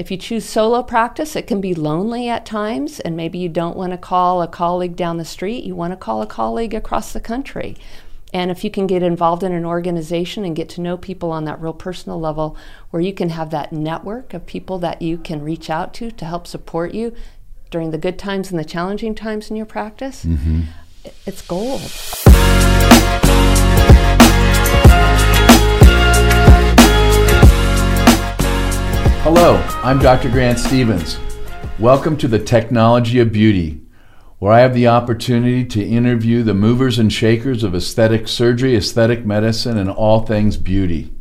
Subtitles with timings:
[0.00, 3.76] If you choose solo practice, it can be lonely at times, and maybe you don't
[3.76, 7.12] want to call a colleague down the street, you want to call a colleague across
[7.12, 7.76] the country.
[8.32, 11.44] And if you can get involved in an organization and get to know people on
[11.44, 12.56] that real personal level,
[12.88, 16.24] where you can have that network of people that you can reach out to to
[16.24, 17.14] help support you
[17.70, 20.62] during the good times and the challenging times in your practice, mm-hmm.
[21.26, 21.82] it's gold.
[29.22, 30.30] Hello, I'm Dr.
[30.30, 31.18] Grant Stevens.
[31.78, 33.80] Welcome to the Technology of Beauty
[34.40, 39.26] where I have the opportunity to interview the movers and shakers of aesthetic surgery, aesthetic
[39.26, 41.12] medicine, and all things beauty.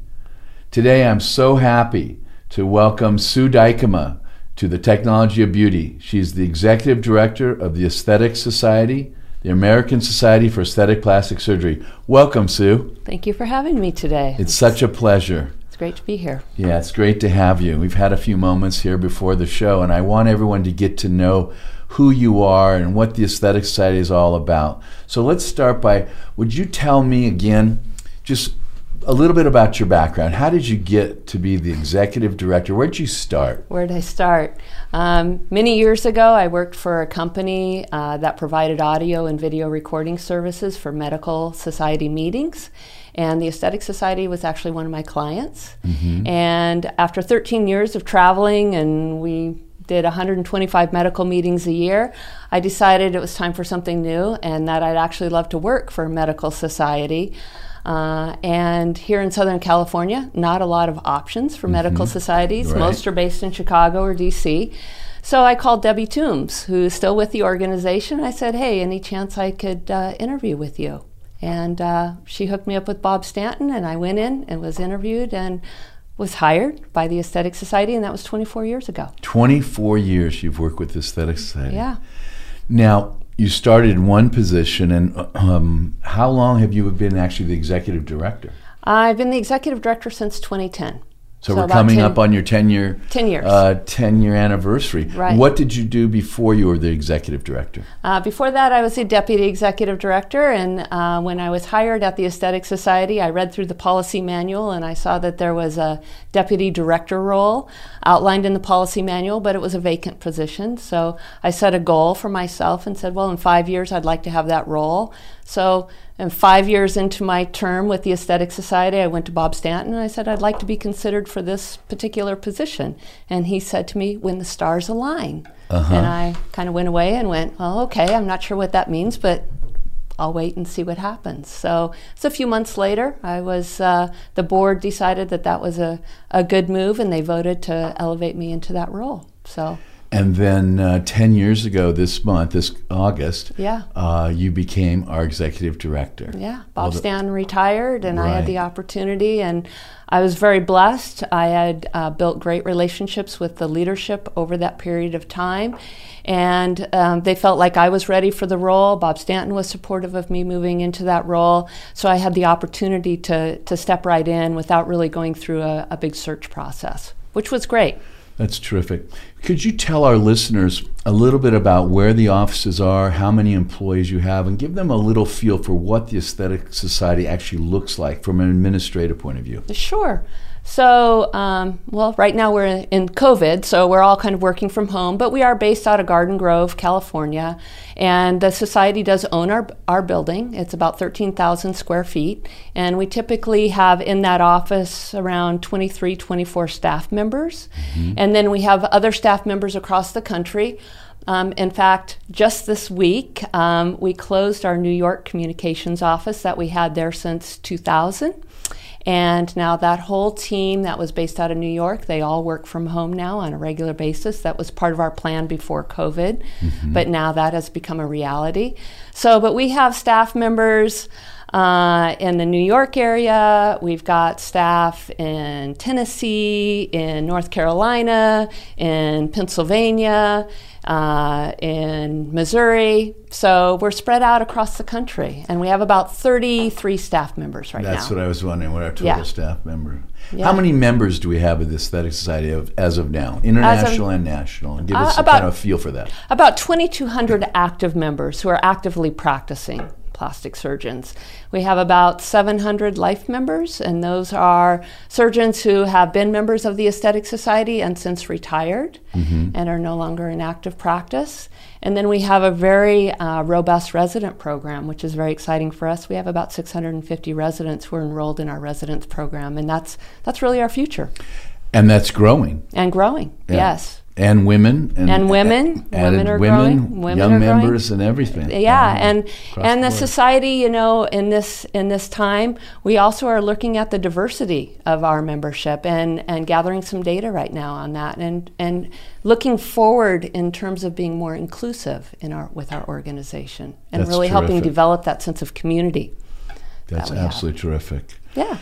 [0.72, 4.22] Today I'm so happy to welcome Sue Dykema
[4.56, 5.98] to the Technology of Beauty.
[6.00, 11.86] She's the executive director of the Aesthetic Society, the American Society for Aesthetic Plastic Surgery.
[12.08, 12.95] Welcome, Sue.
[13.04, 14.38] Thank you for having me today.
[14.40, 15.52] It's such a pleasure.
[15.80, 16.44] Great to be here.
[16.58, 17.80] Yeah, it's great to have you.
[17.80, 20.98] We've had a few moments here before the show, and I want everyone to get
[20.98, 21.54] to know
[21.94, 24.81] who you are and what the Aesthetic Society is all about.
[25.08, 27.81] So let's start by would you tell me again
[28.26, 28.56] just
[29.05, 30.36] a little bit about your background.
[30.36, 32.75] How did you get to be the executive director?
[32.75, 33.66] Where did you start?
[33.67, 34.58] Where did I start?
[34.94, 39.69] Um, many years ago, I worked for a company uh, that provided audio and video
[39.69, 42.69] recording services for medical society meetings.
[43.16, 45.75] And the Aesthetic Society was actually one of my clients.
[45.86, 46.28] Mm-hmm.
[46.28, 52.13] And after 13 years of traveling, and we did 125 medical meetings a year,
[52.52, 55.89] I decided it was time for something new and that I'd actually love to work
[55.89, 57.34] for a medical society.
[57.85, 61.73] Uh, and here in Southern California, not a lot of options for mm-hmm.
[61.73, 62.72] medical societies.
[62.72, 62.80] Right.
[62.80, 64.73] Most are based in Chicago or DC.
[65.22, 68.19] So I called Debbie Toombs, who's still with the organization.
[68.19, 71.05] I said, Hey, any chance I could uh, interview with you?
[71.41, 74.80] And uh, she hooked me up with Bob Stanton, and I went in and was
[74.80, 75.33] interviewed.
[75.33, 75.61] And
[76.19, 79.09] was hired by the Aesthetic Society, and that was 24 years ago.
[79.22, 81.75] 24 years you've worked with the Aesthetic Society.
[81.75, 81.95] Yeah.
[82.67, 87.53] Now, you started in one position, and um, how long have you been actually the
[87.53, 88.52] executive director?
[88.84, 91.02] I've been the executive director since 2010.
[91.41, 94.36] So, so we're coming 10, up on your 10 year 10 years uh, 10 year
[94.36, 95.06] anniversary.
[95.06, 95.38] Right.
[95.38, 97.86] What did you do before you were the executive director?
[98.03, 102.03] Uh, before that, I was the deputy executive director, and uh, when I was hired
[102.03, 105.53] at the Aesthetic Society, I read through the policy manual and I saw that there
[105.53, 106.02] was a
[106.34, 107.69] deputy director role
[108.06, 110.78] outlined in the policy manual, but it was a vacant position.
[110.78, 114.24] So I set a goal for myself and said, well, in five years, I'd like
[114.24, 115.14] to have that role.
[115.44, 115.90] So
[116.20, 119.94] and five years into my term with the Aesthetic Society, I went to Bob Stanton
[119.94, 122.98] and I said, I'd like to be considered for this particular position.
[123.30, 125.48] And he said to me, When the stars align.
[125.70, 125.96] Uh-huh.
[125.96, 128.90] And I kind of went away and went, Well, okay, I'm not sure what that
[128.90, 129.46] means, but
[130.19, 131.47] I'll wait and see what happens.
[131.50, 133.18] So it's a few months later.
[133.24, 137.22] I was uh, the board decided that that was a, a good move, and they
[137.22, 139.30] voted to elevate me into that role.
[139.46, 139.80] So
[140.12, 143.84] and then uh, 10 years ago, this month, this August, yeah.
[143.96, 146.31] Uh, you became our executive director.
[146.36, 148.31] Yeah, Bob Stan retired, and right.
[148.31, 149.68] I had the opportunity, and
[150.08, 151.24] I was very blessed.
[151.31, 155.78] I had uh, built great relationships with the leadership over that period of time,
[156.25, 158.96] and um, they felt like I was ready for the role.
[158.96, 163.16] Bob Stanton was supportive of me moving into that role, so I had the opportunity
[163.18, 167.52] to, to step right in without really going through a, a big search process, which
[167.52, 167.98] was great.
[168.39, 169.03] That's terrific.
[169.44, 173.51] Could you tell our listeners a little bit about where the offices are, how many
[173.51, 177.61] employees you have, and give them a little feel for what the Aesthetic Society actually
[177.61, 179.61] looks like from an administrative point of view?
[179.73, 180.23] Sure.
[180.69, 184.90] So, um, well, right now we're in COVID, so we're all kind of working from
[184.90, 187.57] home, but we are based out of Garden Grove, California,
[187.97, 190.53] and the society does own our, our building.
[190.53, 196.68] It's about 13,000 square feet, and we typically have in that office around 23, 24
[196.68, 198.13] staff members, mm-hmm.
[198.16, 200.78] and then we have other staff members across the country.
[201.29, 206.57] Um, in fact, just this week, um, we closed our New York communications office that
[206.57, 208.34] we had there since 2000.
[209.06, 212.66] And now that whole team that was based out of New York, they all work
[212.66, 214.41] from home now on a regular basis.
[214.41, 216.94] That was part of our plan before COVID, mm-hmm.
[216.94, 218.74] but now that has become a reality.
[219.13, 221.09] So, but we have staff members.
[221.51, 229.30] Uh, in the New York area, we've got staff in Tennessee, in North Carolina, in
[229.30, 230.48] Pennsylvania,
[230.89, 233.15] uh, in Missouri.
[233.30, 237.83] So we're spread out across the country, and we have about 33 staff members right
[237.83, 238.00] That's now.
[238.00, 238.74] That's what I was wondering.
[238.74, 239.24] What our total yeah.
[239.24, 240.03] staff member?
[240.31, 240.45] Yeah.
[240.45, 244.09] How many members do we have of the Aesthetic Society of, as of now, international
[244.09, 244.77] of, and national?
[244.80, 246.12] And give us uh, about, kind of a feel for that.
[246.31, 251.16] About 2,200 active members who are actively practicing plastic surgeons.
[251.50, 256.75] We have about 700 life members, and those are surgeons who have been members of
[256.75, 259.51] the Aesthetic Society and since retired mm-hmm.
[259.56, 261.48] and are no longer in active practice.
[261.81, 265.88] And then we have a very uh, robust resident program, which is very exciting for
[265.88, 266.10] us.
[266.10, 270.42] We have about 650 residents who are enrolled in our residence program, and that's that's
[270.42, 271.12] really our future.
[271.71, 272.68] And that's growing.
[272.74, 273.56] And growing, yeah.
[273.56, 275.86] yes and women and, and women.
[275.92, 277.01] women are women, growing.
[277.01, 278.01] Women young members growing.
[278.01, 278.62] and everything.
[278.62, 279.27] Yeah and
[279.57, 283.77] and the, the society you know in this in this time we also are looking
[283.77, 288.18] at the diversity of our membership and and gathering some data right now on that
[288.18, 288.89] and and
[289.24, 294.10] looking forward in terms of being more inclusive in our with our organization and That's
[294.10, 294.50] really terrific.
[294.50, 296.13] helping develop that sense of community
[296.88, 297.62] That's that absolutely have.
[297.88, 298.19] terrific.
[298.36, 298.57] Yeah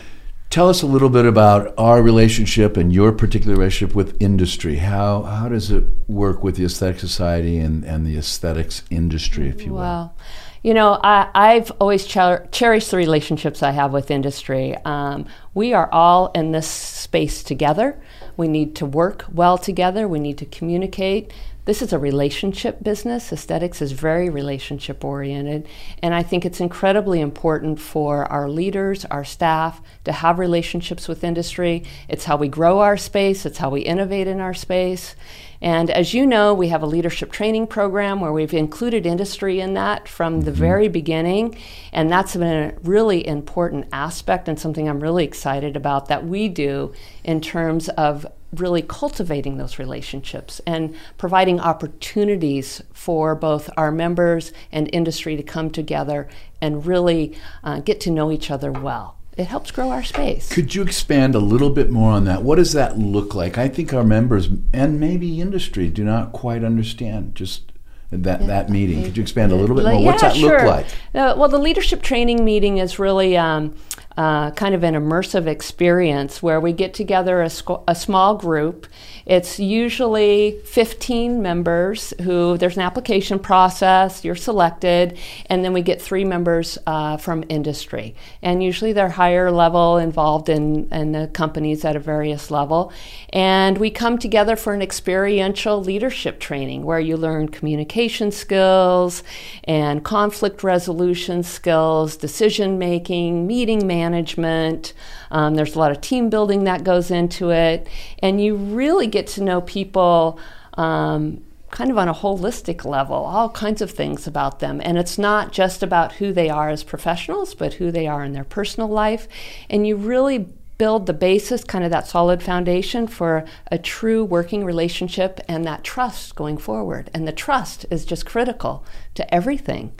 [0.50, 4.76] Tell us a little bit about our relationship and your particular relationship with industry.
[4.76, 9.62] How how does it work with the Aesthetic Society and, and the aesthetics industry, if
[9.62, 9.80] you will?
[9.80, 10.16] Well,
[10.62, 14.74] you know, I, have always cher- cherished the relationships I have with industry.
[14.84, 18.00] Um, we are all in this space together.
[18.36, 20.08] We need to work well together.
[20.08, 21.32] We need to communicate.
[21.68, 23.30] This is a relationship business.
[23.30, 25.68] Aesthetics is very relationship oriented.
[26.02, 31.22] And I think it's incredibly important for our leaders, our staff, to have relationships with
[31.22, 31.84] industry.
[32.08, 35.14] It's how we grow our space, it's how we innovate in our space.
[35.60, 39.74] And as you know, we have a leadership training program where we've included industry in
[39.74, 40.60] that from the mm-hmm.
[40.60, 41.58] very beginning.
[41.92, 46.48] And that's been a really important aspect and something I'm really excited about that we
[46.48, 46.94] do
[47.24, 54.88] in terms of really cultivating those relationships and providing opportunities for both our members and
[54.92, 56.28] industry to come together
[56.60, 59.16] and really uh, get to know each other well.
[59.36, 60.52] It helps grow our space.
[60.52, 62.42] Could you expand a little bit more on that?
[62.42, 63.56] What does that look like?
[63.56, 67.70] I think our members and maybe industry do not quite understand just
[68.10, 68.46] that, yeah.
[68.46, 69.04] that meeting.
[69.04, 69.94] Could you expand a little bit more?
[69.94, 70.58] Yeah, What's that sure.
[70.58, 70.86] look like?
[71.14, 73.76] Uh, well, the leadership training meeting is really um,
[74.18, 78.88] uh, kind of an immersive experience where we get together a, sc- a, small group.
[79.26, 85.16] It's usually 15 members who there's an application process, you're selected,
[85.46, 88.16] and then we get three members uh, from industry.
[88.42, 92.92] And usually they're higher level, involved in, in the companies at a various level.
[93.28, 99.22] And we come together for an experiential leadership training where you learn communication skills
[99.62, 104.94] and conflict resolution skills, decision making, meeting management management.
[105.30, 107.86] Um, there's a lot of team building that goes into it.
[108.20, 110.38] And you really get to know people.
[110.74, 114.80] Um, kind of on a holistic level, all kinds of things about them.
[114.82, 118.32] And it's not just about who they are as professionals, but who they are in
[118.32, 119.28] their personal life.
[119.68, 120.46] And you really
[120.78, 125.84] build the basis, kind of that solid foundation for a true working relationship and that
[125.84, 127.10] trust going forward.
[127.12, 128.82] And the trust is just critical
[129.14, 129.92] to everything.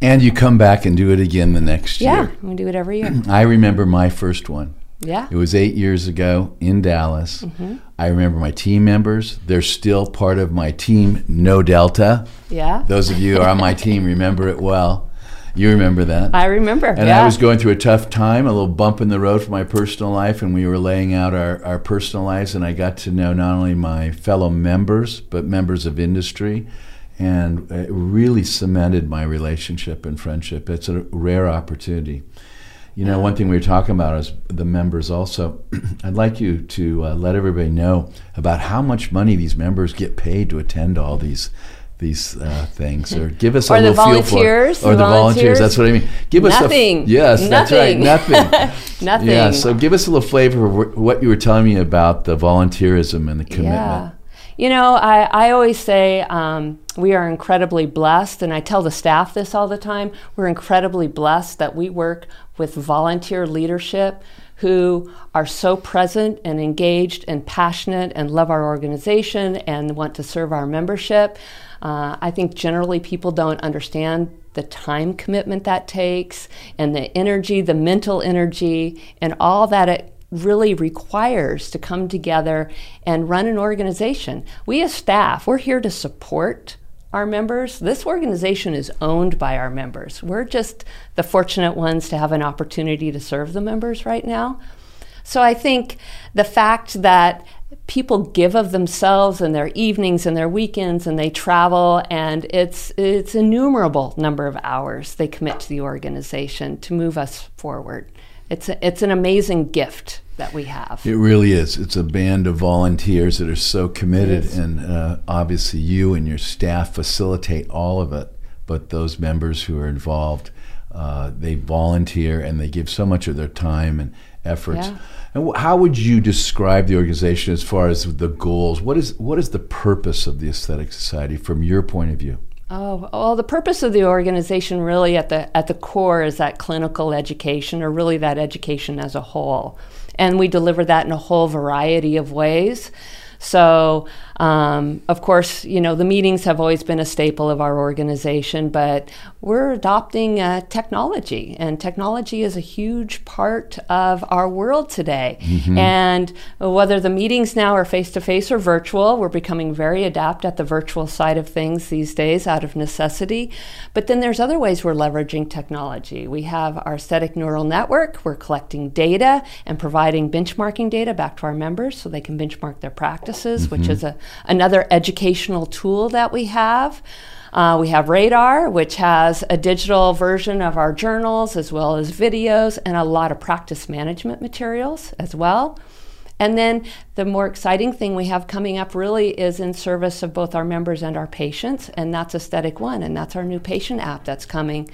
[0.00, 2.32] And you come back and do it again the next yeah, year.
[2.42, 3.22] Yeah, we do it every year.
[3.28, 4.74] I remember my first one.
[5.00, 5.28] Yeah.
[5.30, 7.42] It was eight years ago in Dallas.
[7.42, 7.76] Mm-hmm.
[7.98, 9.38] I remember my team members.
[9.46, 12.26] They're still part of my team, No Delta.
[12.48, 12.84] Yeah.
[12.86, 15.10] Those of you who are on my team remember it well.
[15.54, 16.34] You remember that.
[16.34, 16.86] I remember.
[16.86, 17.22] And yeah.
[17.22, 19.64] I was going through a tough time, a little bump in the road for my
[19.64, 23.10] personal life, and we were laying out our, our personal lives, and I got to
[23.10, 26.68] know not only my fellow members, but members of industry
[27.18, 30.70] and it really cemented my relationship and friendship.
[30.70, 32.22] It's a rare opportunity.
[32.94, 35.62] You know, one thing we were talking about is the members also.
[36.04, 40.16] I'd like you to uh, let everybody know about how much money these members get
[40.16, 41.50] paid to attend all these
[41.98, 45.58] these uh, things, or give us or a little feel for, or the, the volunteers.
[45.58, 46.08] That's what I mean.
[46.30, 47.04] Give us nothing.
[47.04, 47.50] A, yes, nothing.
[47.50, 47.96] that's right.
[47.96, 49.04] Nothing.
[49.06, 49.28] nothing.
[49.28, 49.50] Yeah.
[49.50, 53.30] So give us a little flavor of what you were telling me about the volunteerism
[53.30, 53.74] and the commitment.
[53.74, 54.10] Yeah.
[54.58, 58.90] You know, I, I always say um, we are incredibly blessed, and I tell the
[58.90, 60.10] staff this all the time.
[60.34, 64.20] We're incredibly blessed that we work with volunteer leadership
[64.56, 70.24] who are so present and engaged and passionate and love our organization and want to
[70.24, 71.38] serve our membership.
[71.80, 77.60] Uh, I think generally people don't understand the time commitment that takes and the energy,
[77.60, 82.70] the mental energy, and all that it really requires to come together
[83.04, 84.44] and run an organization.
[84.66, 86.76] We as staff, we're here to support
[87.12, 87.78] our members.
[87.78, 90.22] This organization is owned by our members.
[90.22, 94.60] We're just the fortunate ones to have an opportunity to serve the members right now.
[95.24, 95.96] So I think
[96.34, 97.46] the fact that
[97.86, 102.92] people give of themselves and their evenings and their weekends and they travel and it's
[102.96, 108.10] it's innumerable number of hours they commit to the organization to move us forward.
[108.50, 111.02] It's a, it's an amazing gift that we have.
[111.04, 111.76] It really is.
[111.76, 116.38] It's a band of volunteers that are so committed, and uh, obviously you and your
[116.38, 118.32] staff facilitate all of it.
[118.66, 120.50] But those members who are involved
[120.90, 124.14] uh, they volunteer and they give so much of their time and
[124.44, 124.88] efforts.
[124.88, 124.98] Yeah.
[125.34, 128.80] And how would you describe the organization as far as the goals?
[128.80, 132.38] What is what is the purpose of the Aesthetic Society from your point of view?
[132.70, 136.58] Oh, well, the purpose of the organization really at the at the core is that
[136.58, 139.78] clinical education, or really that education as a whole,
[140.16, 142.90] and we deliver that in a whole variety of ways.
[143.38, 147.78] So, um, of course, you know, the meetings have always been a staple of our
[147.78, 154.90] organization, but we're adopting uh, technology, and technology is a huge part of our world
[154.90, 155.38] today.
[155.78, 160.44] And whether the meetings now are face to face or virtual, we're becoming very adept
[160.44, 163.50] at the virtual side of things these days out of necessity.
[163.94, 166.26] But then there's other ways we're leveraging technology.
[166.28, 171.46] We have our aesthetic neural network, we're collecting data and providing benchmarking data back to
[171.46, 172.90] our members so they can benchmark their
[173.28, 174.16] practices, which is a,
[174.46, 177.02] another educational tool that we have.
[177.52, 182.10] Uh, we have Radar, which has a digital version of our journals as well as
[182.10, 185.78] videos and a lot of practice management materials as well.
[186.38, 190.32] And then the more exciting thing we have coming up really is in service of
[190.32, 194.00] both our members and our patients, and that's Aesthetic One, and that's our new patient
[194.00, 194.88] app that's coming.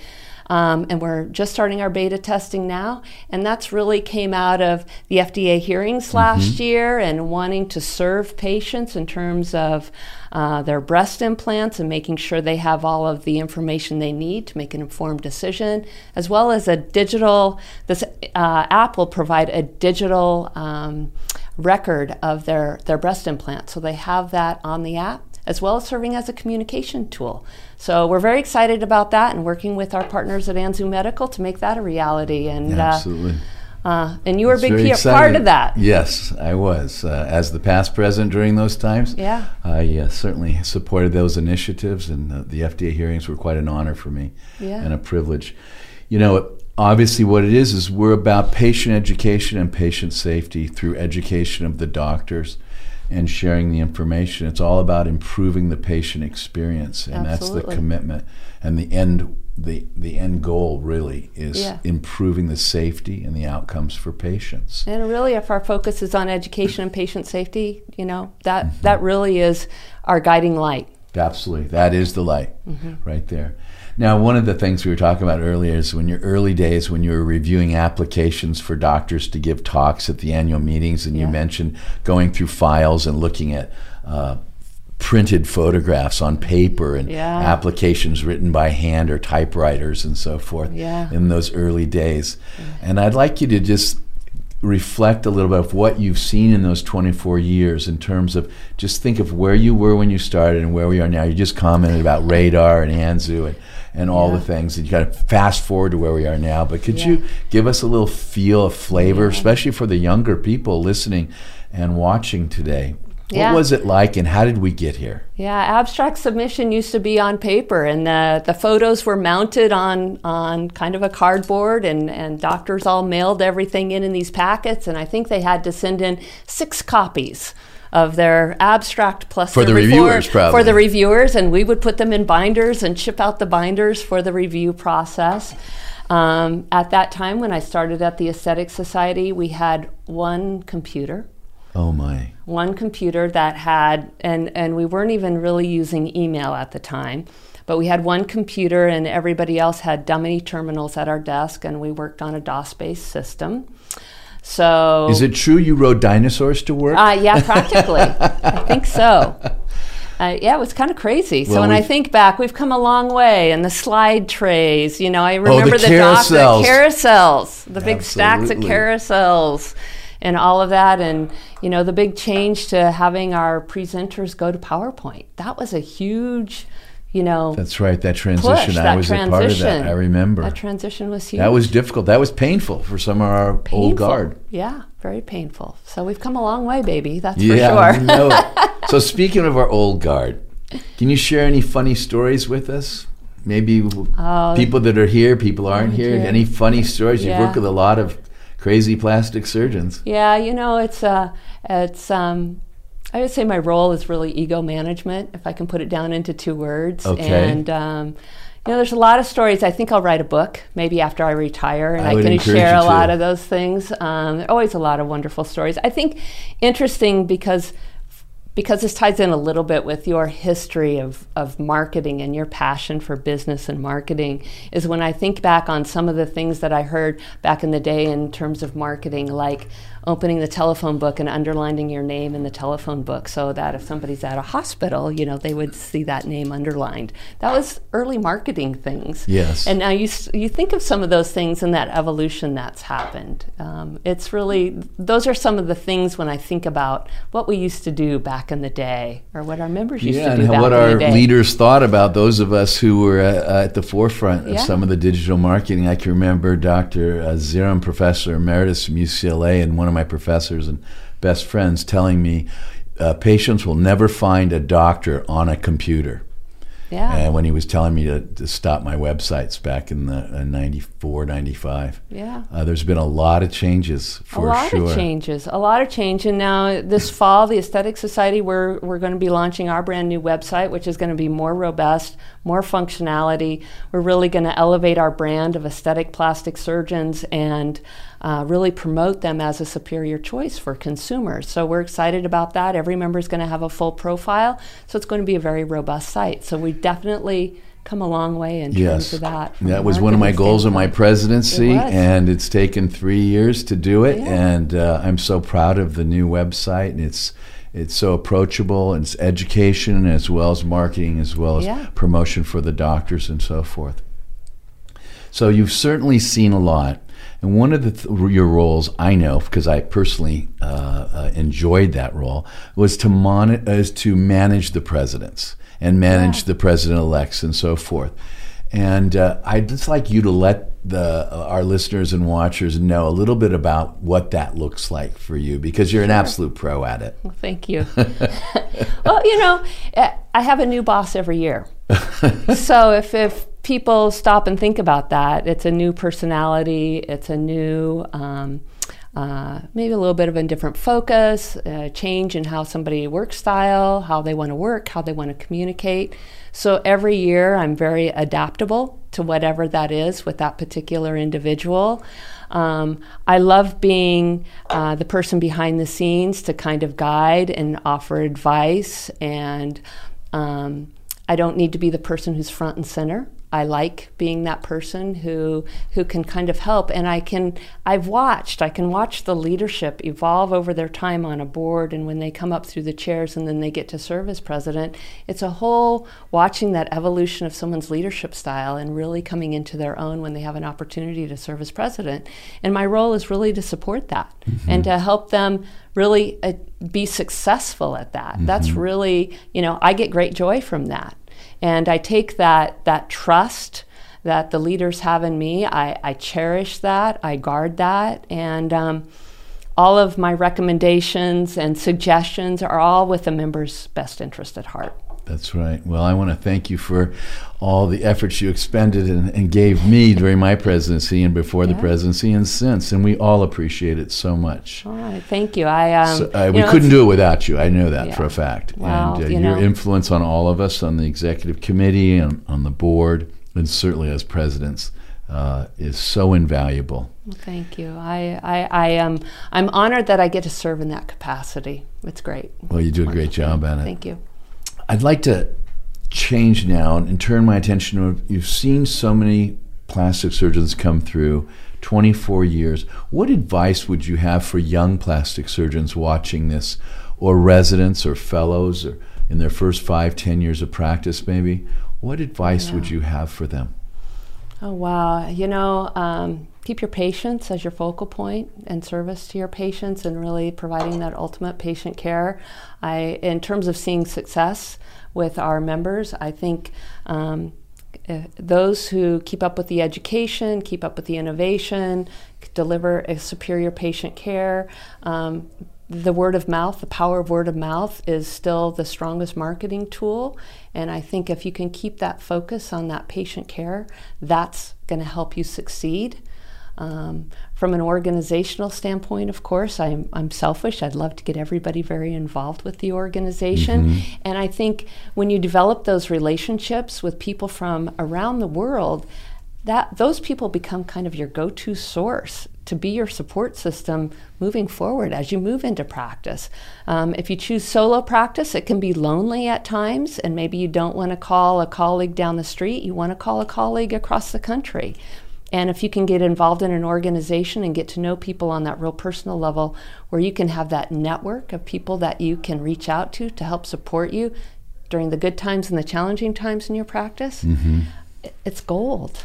[0.46, 4.84] Um, and we're just starting our beta testing now, and that's really came out of
[5.08, 9.90] the FDA hearings last year and wanting to serve patients in terms of
[10.32, 14.46] uh, their breast implants and making sure they have all of the information they need
[14.48, 15.84] to make an informed decision,
[16.14, 17.58] as well as a digital.
[17.86, 18.02] This
[18.34, 21.12] uh, app will provide a digital um,
[21.56, 25.76] record of their their breast implant, so they have that on the app as well
[25.76, 27.44] as serving as a communication tool.
[27.76, 31.42] So we're very excited about that and working with our partners at Anzu Medical to
[31.42, 32.48] make that a reality.
[32.48, 33.32] And Absolutely.
[33.32, 35.18] Uh, uh, and you were a big very p- exciting.
[35.18, 35.76] part of that.
[35.76, 37.04] Yes, I was.
[37.04, 39.44] Uh, as the past president during those times, Yeah.
[39.62, 43.94] I uh, certainly supported those initiatives, and uh, the FDA hearings were quite an honor
[43.94, 44.82] for me Yeah.
[44.82, 45.54] and a privilege.
[46.08, 50.96] You know, obviously, what it is is we're about patient education and patient safety through
[50.96, 52.56] education of the doctors
[53.14, 54.46] and sharing the information.
[54.46, 58.24] It's all about improving the patient experience, and that's the commitment
[58.62, 59.40] and the end.
[59.56, 61.78] The, the end goal really is Yeah.
[61.84, 64.82] improving the safety and the outcomes for patients.
[64.84, 69.00] And really, if our focus is on education and patient safety, you know that that
[69.00, 69.68] really is
[70.02, 70.88] our guiding light.
[71.14, 71.68] Absolutely.
[71.68, 72.94] That is the light Mm-hmm.
[73.08, 73.54] right there.
[73.96, 76.90] Now, one of the things we were talking about earlier is when your early days,
[76.90, 81.16] when you were reviewing applications for doctors to give talks at the annual meetings, and
[81.16, 83.70] you mentioned going through files and looking at
[84.04, 84.36] uh,
[84.98, 87.38] printed photographs on paper and Yeah.
[87.40, 91.08] applications written by hand or typewriters and so forth Yeah.
[91.12, 92.36] in those early days.
[92.82, 93.98] And I'd like you to just
[94.62, 98.50] reflect a little bit of what you've seen in those 24 years in terms of
[98.78, 101.22] just think of where you were when you started and where we are now.
[101.22, 103.56] You just commented about radar and Anzu and,
[103.94, 104.36] and all Yeah.
[104.36, 104.76] the things.
[104.76, 106.64] And you got to fast forward to where we are now.
[106.64, 107.06] But could Yeah.
[107.08, 111.28] you give us a little feel, a flavor, especially for the younger people listening
[111.72, 112.96] and watching today?
[113.30, 113.52] Yeah.
[113.52, 115.22] What was it like and how did we get here?
[115.34, 120.20] Yeah, abstract submission used to be on paper, and the, the photos were mounted on,
[120.22, 124.86] on kind of a cardboard, and, and doctors all mailed everything in in these packets,
[124.86, 127.54] and I think they had to send in six copies
[127.94, 130.60] of their abstract plus For the reviewers, probably.
[130.60, 134.02] for the reviewers, and we would put them in binders and ship out the binders
[134.02, 135.54] for the review process.
[136.10, 141.26] Um, at that time, when I started at the Aesthetic Society, we had one computer
[141.76, 142.32] Oh my.
[142.44, 147.24] one computer that had and and we weren't even really using email at the time
[147.66, 151.80] but we had one computer and everybody else had dummy terminals at our desk and
[151.80, 153.66] we worked on a DOS based system
[154.46, 156.96] so Is it true you rode dinosaurs to work?
[156.96, 158.00] uh, yeah practically
[158.44, 159.36] I think so
[160.20, 161.44] uh, yeah, it was kind of crazy.
[161.44, 165.00] So when I think back, we've come a long way, and the slide trays.
[165.00, 166.64] You know, I remember the, doc- the carousels.
[166.64, 169.74] carousels, the big stacks of carousels,
[170.22, 171.32] and all of that, and
[171.62, 175.24] you know, the big change to having our presenters go to PowerPoint.
[175.36, 176.66] That was a huge,
[177.14, 178.00] you know, That's right.
[178.00, 178.50] That transition.
[178.66, 178.76] push.
[178.76, 179.32] I that was transition.
[179.32, 179.86] a part of that.
[179.86, 180.42] I remember.
[180.42, 181.38] that transition was huge.
[181.38, 182.06] That was difficult.
[182.06, 184.36] That was painful for some of our old guard.
[184.50, 185.78] Yeah, very painful.
[185.86, 187.20] So we've come a long way, baby.
[187.20, 188.04] That's Yeah, for sure.
[188.04, 188.28] know.
[188.90, 190.42] So speaking of our old guard,
[190.98, 193.06] can you share any funny stories with us?
[193.46, 193.82] Maybe
[194.18, 194.54] Oh.
[194.56, 196.16] people that are here, people aren't here.
[196.16, 197.24] Any funny stories?
[197.24, 198.18] You've worked with a lot of
[198.58, 200.02] crazy plastic surgeons.
[200.04, 201.28] Yeah, you know, it's uh,
[201.70, 202.60] it's um,
[203.14, 206.12] I would say my role is really ego management, if I can put it down
[206.12, 207.06] into two words.
[207.06, 207.50] Okay.
[207.50, 208.08] And um,
[208.66, 209.62] you know, there's a lot of stories.
[209.62, 212.74] I think I'll write a book maybe after I retire, and I I, can share
[212.74, 213.92] a lot of those things.
[214.00, 215.78] Um, there are always a lot of wonderful stories.
[215.84, 216.20] I think
[216.60, 217.72] interesting because
[218.54, 222.46] because this ties in a little bit with your history of, of marketing and your
[222.46, 226.60] passion for business and marketing, is when I think back on some of the things
[226.60, 229.66] that I heard back in the day in terms of marketing, like
[230.06, 233.82] opening the telephone book and underlining your name in the telephone book so that if
[233.82, 237.12] somebody's at a hospital, you know, they would see that name underlined.
[237.38, 239.24] That was early marketing things.
[239.26, 239.66] Yes.
[239.66, 243.46] And now you, you think of some of those things and that evolution that's happened.
[243.58, 247.56] Um, it's really, those are some of the things when I think about what we
[247.56, 250.42] used to do back in the day or what our members used yeah, to do
[250.42, 251.12] and back what in our the day.
[251.12, 254.60] leaders thought about those of us who were uh, at the forefront of Yeah.
[254.60, 255.88] some of the digital marketing.
[255.88, 257.22] I can remember Dr.
[257.22, 260.82] Uh, Zarem, professor emeritus from UCLA, and one of my professors and
[261.20, 262.48] best friends telling me
[262.98, 266.22] uh, patients will never find a doctor on a computer.
[266.90, 267.16] yeah.
[267.16, 270.44] And when he was telling me to, to stop my websites back in the uh,
[270.44, 272.00] 94, 95.
[272.08, 272.44] yeah.
[272.52, 274.90] Uh, there's been a lot of changes for a lot sure.
[274.90, 278.98] of changes a lot of change and now this fall the aesthetic society we're, we're
[278.98, 282.16] going to be launching our brand new website which is going to be more robust
[282.44, 287.80] more functionality we're really going to elevate our brand of aesthetic plastic surgeons and
[288.20, 292.76] uh, really promote them as a superior choice for consumers so we're excited about that
[292.76, 295.40] every member is going to have a full profile so it's going to be a
[295.40, 299.54] very robust site so we definitely come a long way in Yes, terms of that
[299.60, 303.62] that was one of my goals in my presidency, It and it's taken three years
[303.64, 304.18] to do it.
[304.18, 304.24] Yeah.
[304.24, 306.90] And uh, I'm so proud of the new website.
[306.90, 307.34] And it's
[307.74, 308.94] it's so approachable.
[308.94, 311.88] And it's education as well as marketing, as well as Yeah.
[311.94, 314.00] promotion for the doctors and so forth.
[315.30, 317.00] So you've certainly seen a lot.
[317.42, 320.64] And one of the th- your roles, I know because I personally uh,
[321.12, 326.44] uh, enjoyed that role, was to mon- is to manage the presidents and manage Yeah.
[326.46, 328.12] the president elects and so forth.
[328.74, 333.06] And uh, I'd just like you to let the uh, our listeners and watchers know
[333.06, 336.84] a little bit about what that looks like for you because you're an absolute pro
[336.84, 337.16] at it.
[337.22, 337.86] Well, thank you.
[337.96, 339.64] well, you know,
[339.94, 341.68] eh, I have a new boss every year.
[342.56, 347.36] so if, if people stop and think about that, it's a new personality, it's a
[347.36, 348.60] new, um,
[349.14, 353.36] uh, maybe a little bit of a different focus, a change in how somebody works
[353.36, 356.16] style, how they want to work, how they want to communicate.
[356.56, 362.04] So every year I'm very adaptable to whatever that is with that particular individual.
[362.48, 367.80] Um, I love being uh, the person behind the scenes to kind of guide and
[367.84, 369.10] offer advice.
[369.20, 369.80] And
[370.32, 370.92] um,
[371.28, 373.28] I don't need to be the person who's front and center.
[373.54, 376.90] I like being that person who who can kind of help.
[376.90, 381.40] And I can I've watched I can watch the leadership evolve over their time on
[381.40, 383.98] a board and when they come up through the chairs and then they get to
[383.98, 384.96] serve as president.
[385.28, 389.96] It's a whole watching that evolution of someone's leadership style and really coming into their
[390.00, 392.26] own when they have an opportunity to serve as president.
[392.60, 394.34] And my role is really to support that
[394.66, 395.64] and to help them
[395.94, 396.54] really uh,
[396.90, 398.34] be successful at that.
[398.40, 401.16] That's really you know I get great joy from that
[401.64, 403.84] and I take that that trust
[404.22, 405.64] that the leaders have in me.
[405.64, 407.18] I, I cherish that.
[407.22, 409.08] I guard that, and um,
[409.74, 414.94] all of my recommendations and suggestions are all with the members' best interest at heart.
[415.26, 415.84] That's right.
[415.86, 417.12] Well, I want to thank you for
[417.58, 421.74] all the efforts you expended and, and gave me during my presidency and before the
[421.74, 424.84] presidency and since, and we all appreciate it so much.
[424.84, 425.64] All right, thank you.
[425.64, 427.58] I um, So, uh, you we know, couldn't do it without you.
[427.58, 428.14] I know that Yeah.
[428.16, 428.74] for a fact.
[428.76, 432.18] Well, and uh, you your know- influence on all of us, on the executive committee,
[432.18, 434.92] and on the board, and certainly as presidents,
[435.30, 437.10] uh, is so invaluable.
[437.24, 437.96] Well, thank you.
[437.96, 439.20] I I, I am
[439.52, 441.86] I'm honored that I get to serve in that capacity.
[442.02, 442.50] It's great.
[442.60, 443.84] Well, you do a great job at it.
[443.84, 444.18] Thank you.
[444.88, 445.48] I'd like to
[446.10, 451.48] change now and turn my attention to you've seen so many plastic surgeons come through
[451.80, 452.82] 24 years.
[453.10, 456.78] What advice would you have for young plastic surgeons watching this
[457.18, 461.66] or residents or fellows or in their first five ten years of practice maybe?
[462.00, 463.74] What advice would you have for them?
[464.60, 465.28] Oh, wow.
[465.28, 470.04] You know, um, keep your patients as your focal point and service to your patients
[470.04, 472.40] and really providing that ultimate patient care.
[472.82, 474.78] I, in terms of seeing success
[475.12, 476.72] with our members, I think
[477.06, 477.52] um,
[478.08, 482.08] uh, those who keep up with the education, keep up with the innovation,
[482.54, 484.68] deliver a superior patient care,
[485.02, 485.50] um,
[485.88, 489.88] the word of mouth, the power of word of mouth is still the strongest marketing
[489.90, 490.38] tool.
[490.72, 493.86] And I think if you can keep that focus on that patient care,
[494.20, 496.20] that's going to help you succeed.
[496.76, 500.82] Um, from an organizational standpoint, of course, I'm, I'm selfish.
[500.82, 504.02] I'd love to get everybody very involved with the organization.
[504.22, 509.06] And I think when you develop those relationships with people from around the world,
[509.64, 514.10] that those people become kind of your go-to source to be your support system
[514.40, 516.50] moving forward as you move into practice.
[516.86, 520.68] Um, if you choose solo practice, it can be lonely at times, and maybe you
[520.68, 523.92] don't want to call a colleague down the street, you want to call a colleague
[523.92, 524.96] across the country.
[525.54, 528.64] And if you can get involved in an organization and get to know people on
[528.64, 529.76] that real personal level,
[530.08, 533.44] where you can have that network of people that you can reach out to to
[533.44, 534.34] help support you
[534.90, 537.82] during the good times and the challenging times in your practice, mm-hmm.
[538.44, 539.22] it's gold.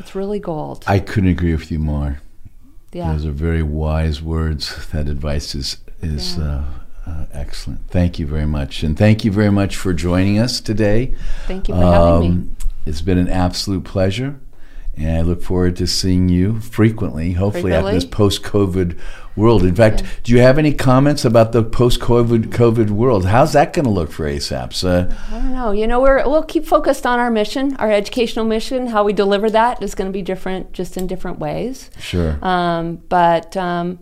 [0.00, 0.82] It's really gold.
[0.88, 2.20] I couldn't agree with you more.
[2.92, 3.12] Yeah.
[3.12, 4.88] Those are very wise words.
[4.88, 6.64] That advice is is yeah.
[7.06, 7.86] uh, uh, excellent.
[7.86, 11.14] Thank you very much, and thank you very much for joining us today.
[11.46, 12.48] Thank you for um, having me.
[12.84, 14.40] It's been an absolute pleasure
[14.96, 18.98] and I look forward to seeing you frequently, hopefully after this post-COVID
[19.34, 19.64] world.
[19.64, 20.08] In fact, yeah.
[20.22, 23.26] do you have any comments about the post-COVID COVID world?
[23.26, 24.84] How's that going to look for ASAPS?
[24.84, 25.70] Uh, I don't know.
[25.70, 28.88] You know, we're, we'll keep focused on our mission, our educational mission.
[28.88, 31.90] How we deliver that is going to be different, just in different ways.
[31.98, 32.38] Sure.
[32.44, 33.98] Um, but um,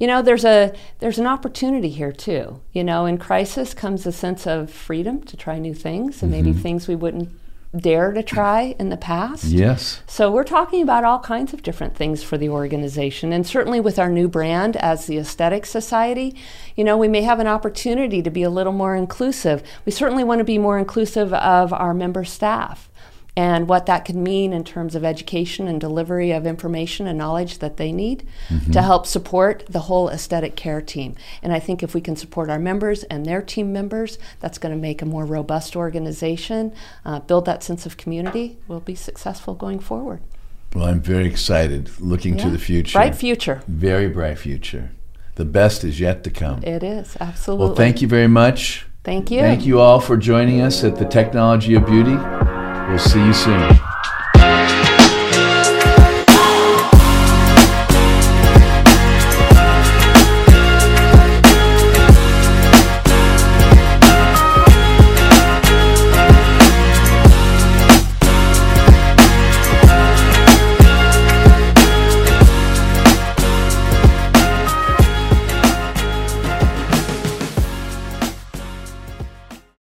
[0.00, 2.60] you know, there's a there's an opportunity here too.
[2.72, 6.44] You know, in crisis comes a sense of freedom to try new things and mm-hmm.
[6.44, 7.30] maybe things we wouldn't
[7.76, 9.44] dare to try in the past.
[9.44, 10.02] Yes.
[10.06, 13.32] So we're talking about all kinds of different things for the organization.
[13.32, 16.36] And certainly with our new brand as the Aesthetic Society,
[16.76, 19.62] you know, we may have an opportunity to be a little more inclusive.
[19.84, 22.88] We certainly want to be more inclusive of our member staff
[23.36, 27.58] and what that could mean in terms of education and delivery of information and knowledge
[27.58, 28.70] that they need mm-hmm.
[28.70, 31.16] to help support the whole aesthetic care team.
[31.42, 34.74] And I think if we can support our members and their team members, that's going
[34.74, 36.72] to make a more robust organization,
[37.04, 38.56] uh, build that sense of community.
[38.68, 40.20] We'll be successful going forward.
[40.74, 42.44] Well, I'm very excited looking yeah.
[42.44, 42.98] to the future.
[42.98, 43.62] Bright future.
[43.66, 44.90] Very bright future.
[45.36, 46.62] The best is yet to come.
[46.62, 47.66] It is, absolutely.
[47.66, 48.86] Well, thank you very much.
[49.02, 49.40] Thank you.
[49.40, 52.16] Thank you all for joining us at the Technology of Beauty.
[52.88, 53.83] We'll see you soon.